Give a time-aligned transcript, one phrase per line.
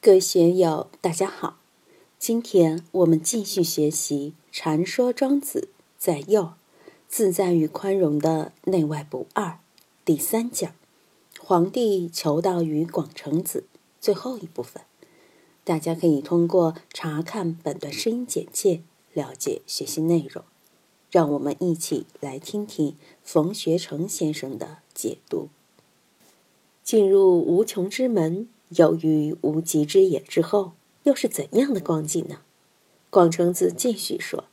[0.00, 1.58] 各位学友，大家好！
[2.16, 6.52] 今天我们继续学习《禅说庄子在右
[7.08, 9.44] 自在与宽容的内外不二》
[10.04, 10.72] 第三讲
[11.40, 13.64] “皇帝求道于广成子”
[14.00, 14.84] 最后一部分。
[15.64, 18.82] 大家可以通过查看本段声音简介
[19.12, 20.44] 了解学习内容。
[21.10, 25.48] 让我们一起来听听冯学成先生的解读。
[26.84, 28.48] 进入无穷之门。
[28.70, 30.72] 有于无极之野之后，
[31.04, 32.40] 又是怎样的光景呢？
[33.10, 34.44] 广成子继续说：“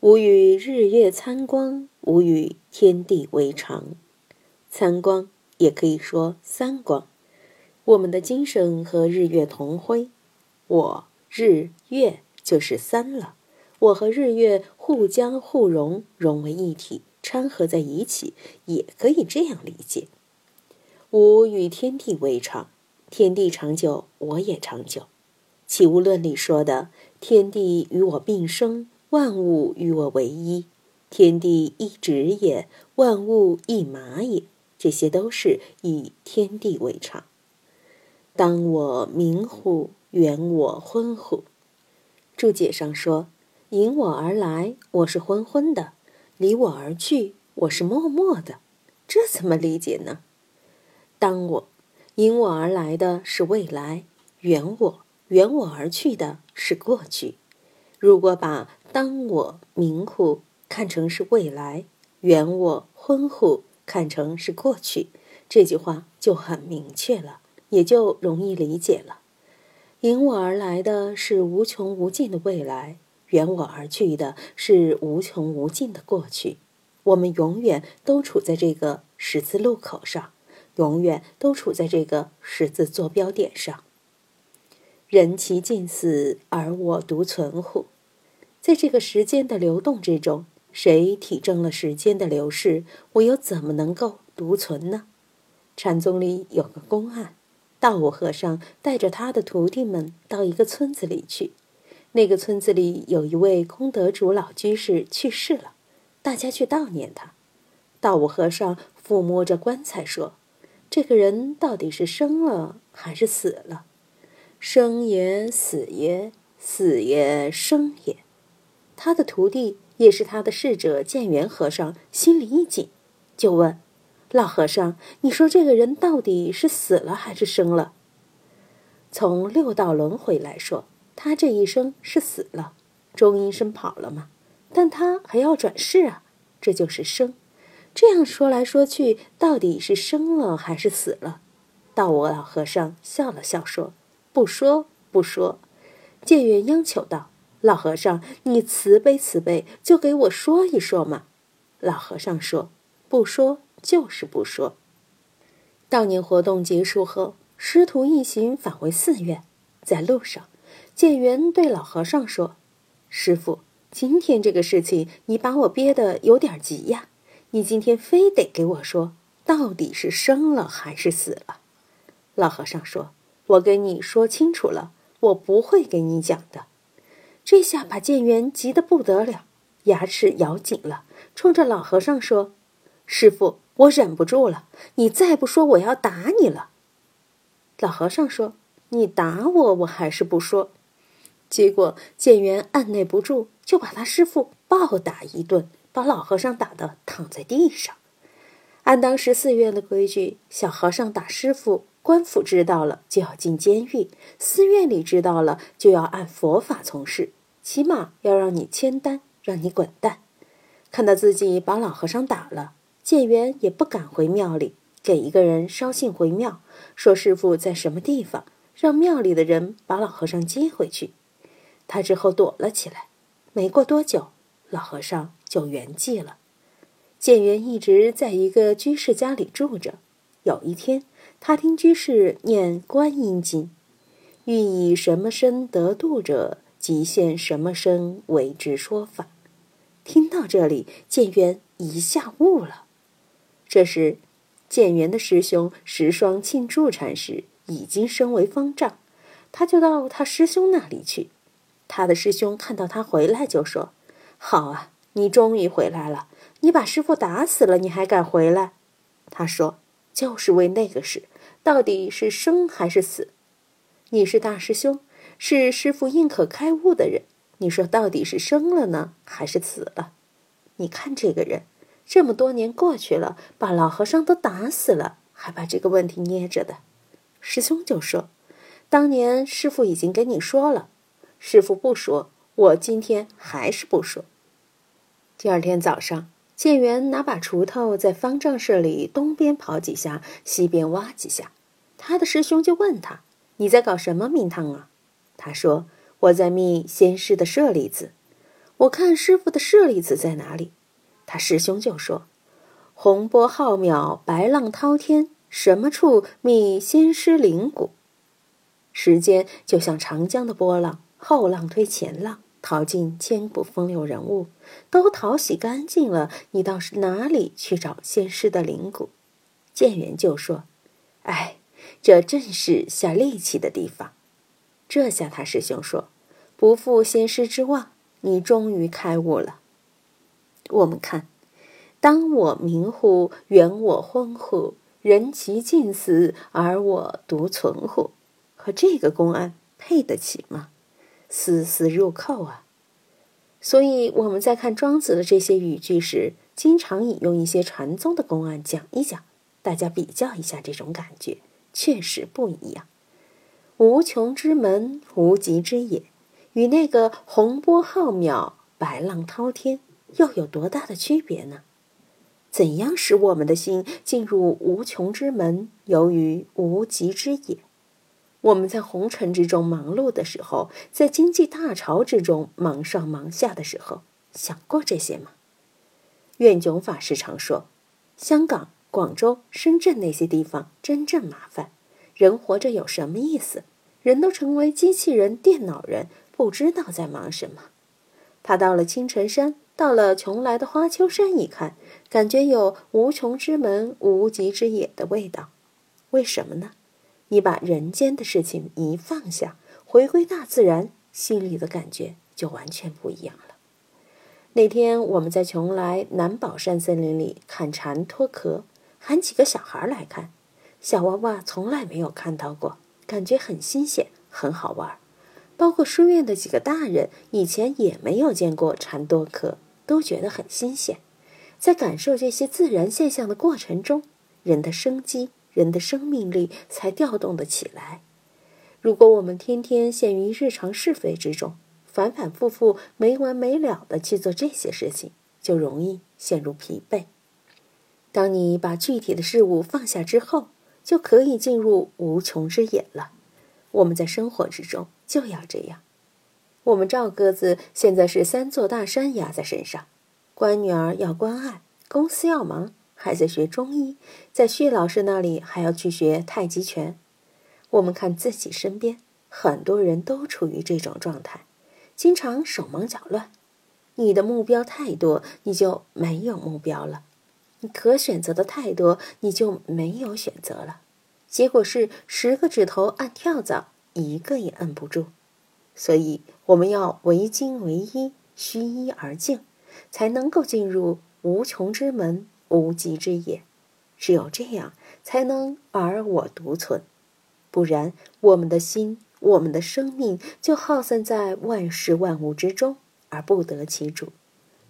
[0.00, 3.96] 吾与日月参光，吾与天地为常。
[4.70, 5.28] 参光
[5.58, 7.06] 也可以说三光。
[7.84, 10.08] 我们的精神和日月同辉，
[10.68, 13.34] 我日月就是三了。
[13.80, 18.32] 我和日月互将互融，融为一体，掺合在一起，
[18.66, 20.06] 也可以这样理解。
[21.10, 22.68] 吾与天地为常。”
[23.16, 25.04] 天地长久，我也长久。
[25.68, 26.88] 起物论里说的
[27.20, 30.64] “天地与我并生，万物与我为一”，
[31.10, 34.42] 天地一直也，万物一马也，
[34.76, 37.22] 这些都是以天地为常。
[38.34, 39.90] 当我明乎？
[40.10, 41.44] 远我昏乎？
[42.36, 43.28] 注解上说
[43.70, 45.92] ：“迎我而来，我是昏昏的；
[46.36, 48.58] 离我而去，我是默默的。”
[49.06, 50.18] 这怎么理解呢？
[51.20, 51.68] 当我。
[52.16, 54.04] 迎我而来的是未来，
[54.42, 57.34] 远我远我而去的是过去。
[57.98, 61.86] 如果把当我明乎看成是未来，
[62.20, 65.08] 远我昏乎看成是过去，
[65.48, 69.18] 这句话就很明确了，也就容易理解了。
[70.02, 72.98] 迎我而来的是无穷无尽的未来，
[73.30, 76.58] 远我而去的是无穷无尽的过去。
[77.02, 80.30] 我们永远都处在这个十字路口上。
[80.76, 83.82] 永远都处在这个十字坐标点上。
[85.08, 87.86] 人其尽死，而我独存乎？
[88.60, 92.82] 在这个时间的流动之中，谁体证了时间的流逝？
[93.12, 95.06] 我又怎么能够独存呢？
[95.76, 97.34] 禅宗里有个公案：
[97.78, 101.52] 道悟和尚带着他的徒弟们到一个村子里去，
[102.12, 105.74] 那个村子里有一位功德主老居士去世了，
[106.22, 107.34] 大家去悼念他。
[108.00, 108.76] 道悟和尚
[109.06, 110.34] 抚摸着棺材说。
[110.94, 113.84] 这个人到底是生了还是死了？
[114.60, 118.18] 生也，死也，死也，生也。
[118.94, 122.90] 他的徒弟也是他的侍者建元和尚心里一紧，
[123.36, 123.80] 就问
[124.30, 127.92] 老和尚：“你说这个人到底是死了还是生了？”
[129.10, 130.84] 从六道轮回来说，
[131.16, 132.74] 他这一生是死了，
[133.16, 134.28] 终阴身跑了嘛，
[134.72, 136.22] 但他还要转世啊，
[136.60, 137.34] 这就是生。
[137.94, 141.40] 这样说来说去，到底是生了还是死了？
[141.94, 143.92] 道我老和尚笑了笑说
[144.34, 145.60] ：“不说，不说。”
[146.24, 147.30] 建元央求道
[147.62, 151.22] ：“老和尚，你慈悲慈悲，就给我说一说嘛。”
[151.78, 152.68] 老和尚说
[153.08, 154.74] ：“不说就是不说。”
[155.88, 159.44] 悼念活动结束后，师徒一行返回寺院，
[159.82, 160.48] 在路上，
[160.96, 162.56] 建元对老和尚说
[163.08, 163.60] ：“师傅，
[163.92, 167.08] 今天这个事情，你把我憋得有点急呀。”
[167.54, 169.12] 你今天非得给我说，
[169.44, 171.58] 到底是生了还是死了？
[172.34, 173.12] 老和尚说
[173.46, 176.66] ：“我跟你说清楚了，我不会给你讲的。”
[177.44, 179.44] 这下把建元急得不得了，
[179.84, 181.04] 牙齿咬紧了，
[181.36, 182.50] 冲着老和尚说
[183.06, 184.64] ：“师傅，我忍不住了，
[184.96, 186.70] 你再不说，我要打你了。”
[187.78, 188.54] 老和尚说
[188.90, 190.70] ：“你打我，我还是不说。”
[191.48, 195.68] 结果建元按耐不住，就把他师傅暴打一顿。
[195.94, 197.94] 把老和尚打得躺在地上。
[198.82, 204.08] 按当时寺院的规矩，小和尚打师傅，官府知道了就要进监狱；
[204.40, 207.32] 寺院里知道了就要按佛法从事，
[207.62, 210.18] 起码要让你签单，让你滚蛋。
[210.90, 212.72] 看到自己把老和尚打了，
[213.04, 216.60] 建元也不敢回庙里，给一个人捎信回庙，
[216.96, 218.44] 说师傅在什么地方，
[218.74, 221.12] 让庙里的人把老和尚接回去。
[221.86, 223.06] 他之后躲了起来，
[223.52, 224.33] 没过多久。
[224.70, 226.36] 老和尚就圆寂了。
[227.18, 229.94] 建元一直在一个居士家里住着。
[230.42, 231.04] 有一天，
[231.40, 233.62] 他听居士念《观音经》，
[234.44, 239.28] 欲以什么身得度者，即现什么身为之说法。
[240.04, 242.84] 听到这里，建元一下悟了。
[243.66, 244.18] 这时，
[244.68, 248.98] 建元的师兄石双庆住禅师已经升为方丈，
[249.50, 251.30] 他就到他师兄那里去。
[251.88, 253.92] 他的师兄看到他回来，就说。
[254.46, 256.28] 好啊，你终于回来了！
[256.60, 258.74] 你把师傅打死了，你还敢回来？
[259.30, 259.78] 他说
[260.12, 261.24] ：“就是为那个事，
[261.62, 263.30] 到底是生还是死？
[264.10, 265.00] 你是大师兄，
[265.38, 267.22] 是师傅印可开悟的人，
[267.56, 270.12] 你说到底是生了呢，还是死了？
[270.76, 271.62] 你看这个人，
[272.04, 276.80] 这么多年过去了，把老和尚都打死了，还把这个问题捏着的。
[277.40, 278.28] 师兄就说
[278.90, 280.90] ：“当年师傅已经跟你说了，
[281.38, 284.26] 师傅不说，我今天还是不说。”
[285.36, 291.52] 第二天早上，建元拿把锄头在方丈室里东边刨几下，西边挖几下。
[291.98, 293.20] 他的师兄就问他
[293.58, 294.88] ：“你在搞什么名堂啊？”
[295.36, 295.86] 他说
[296.20, 298.12] ：“我在觅仙师的舍利子。
[298.78, 300.72] 我看师傅的舍利子在哪里？”
[301.26, 302.26] 他师兄就说
[302.94, 307.90] ：“洪波浩渺，白浪滔天，什么处觅仙师灵骨？”
[308.92, 312.43] 时间就像长江的波浪，后浪推前浪。
[312.64, 314.46] 淘尽千古风流人物，
[314.88, 319.10] 都淘洗干净了，你到哪里去找仙师的灵骨？
[319.74, 320.64] 建元就说
[321.24, 321.58] ：“哎，
[322.00, 324.12] 这正是下力气的地方。”
[324.88, 326.08] 这下他师兄说
[326.56, 327.90] ：“不负仙师之望，
[328.22, 329.60] 你终于开悟了。”
[330.70, 331.28] 我们看，
[332.00, 334.72] 当我明乎，缘我昏乎，
[335.02, 338.12] 人其尽死，而我独存乎？
[338.56, 340.70] 和这个公案配得起吗？
[341.36, 342.64] 丝丝入扣啊！
[343.60, 349.20] 所以我们在看庄子的这些语句时，经常引用一些禅宗的公案讲一讲，
[349.60, 351.38] 大家比较一下这种感觉，
[351.72, 352.86] 确实不一样。
[353.78, 356.04] 无穷之门，无极之野，
[356.52, 359.80] 与那个洪波浩渺、白浪滔天，
[360.18, 361.62] 又有多大的区别呢？
[362.52, 367.58] 怎样使我们的心进入无穷之门，游于无极之野？
[368.44, 374.02] 我们在红尘之中忙碌的时候，在经济大潮之中忙上忙下的时候，
[374.34, 375.30] 想过这些吗？
[376.38, 377.64] 愿炯法师常说，
[378.18, 381.70] 香港、广州、深圳那些地方真正麻烦，
[382.14, 383.64] 人活着有什么意思？
[384.02, 387.70] 人都成为机器人、电脑人，不知道在忙什么。
[388.42, 391.76] 他到了青城山，到了邛崃的花丘山一看，
[392.10, 395.48] 感觉有无穷之门、无极之野的味道。
[396.10, 396.72] 为什么呢？
[397.34, 403.56] 你把人间的事情一放下，回归大自然，心里的感觉就完全不一样了。
[404.52, 408.62] 那天我们在邛崃南宝山森林里看蝉脱壳，
[409.00, 410.30] 喊几个小孩来看，
[410.80, 414.96] 小娃娃从来没有看到过，感觉很新鲜，很好玩。
[415.56, 420.98] 包括书院的几个大人，以前也没有见过蝉脱壳，都觉得很新鲜。
[421.58, 424.04] 在感受这些自然现象的过程中，
[424.44, 425.30] 人的生机。
[425.54, 428.02] 人的生命力才调动得起来。
[428.82, 431.56] 如果我们天天陷于日常是非之中，
[431.86, 437.04] 反反复复、没完没了的去做这些事情，就容易陷入疲惫。
[438.12, 440.48] 当你把具体的事物放下之后，
[440.82, 443.12] 就可以进入无穷之野了。
[443.70, 445.80] 我们在生活之中就要这样。
[446.64, 449.86] 我们赵鸽子现在是三座大山压在身上，
[450.34, 452.72] 乖女儿要关爱，公司要忙。
[453.04, 453.98] 还在学中医，
[454.32, 456.98] 在徐老师那里还要去学太极拳。
[457.68, 458.98] 我们看自己身边，
[459.28, 461.44] 很多人都处于这种状态，
[461.94, 463.30] 经常手忙脚乱。
[463.96, 467.02] 你的目标太多，你就没有目标了；
[467.60, 470.80] 你可选择的太多，你就没有选择了。
[471.28, 475.08] 结果是十个指头按跳蚤，一个也摁不住。
[475.74, 479.40] 所以我们要唯精唯一，虚一而静，
[479.90, 482.26] 才能够进入无穷之门。
[482.48, 483.42] 无极之也，
[483.96, 484.72] 只有这样
[485.02, 486.82] 才能而我独存，
[487.50, 492.76] 不然我们的心、我们的生命就耗散在万事万物之中，
[493.08, 494.12] 而不得其主。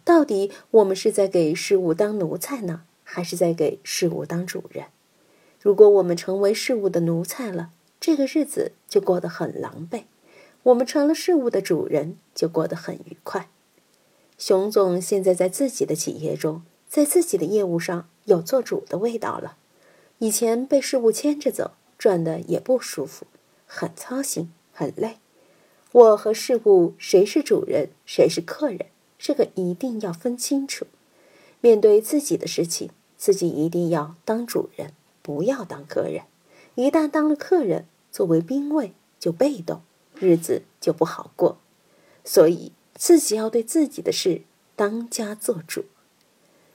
[0.04, 4.86] 到底我们是在给事物当奴才呢，还是在给事物当主人？
[5.60, 10.04] 如果我们成为事物的奴才了，这个日子就过得很狼狈；
[10.62, 13.48] 我们成了事物的主人，就过得很愉快。
[14.36, 16.62] 熊总现在在自己的企业中。
[16.94, 19.56] 在自己的业务上有做主的味道了，
[20.18, 23.26] 以前被事物牵着走，转的也不舒服，
[23.66, 25.16] 很操心，很累。
[25.90, 28.86] 我和事物谁是主人，谁是客人，
[29.18, 30.86] 这个一定要分清楚。
[31.60, 36.22] 面对自己的事情，自己一定要当主人，不要当客人。
[36.76, 39.82] 一旦当了客人，作为兵卫就被动，
[40.20, 41.58] 日子就不好过。
[42.24, 44.42] 所以自己要对自己的事
[44.76, 45.86] 当家做主。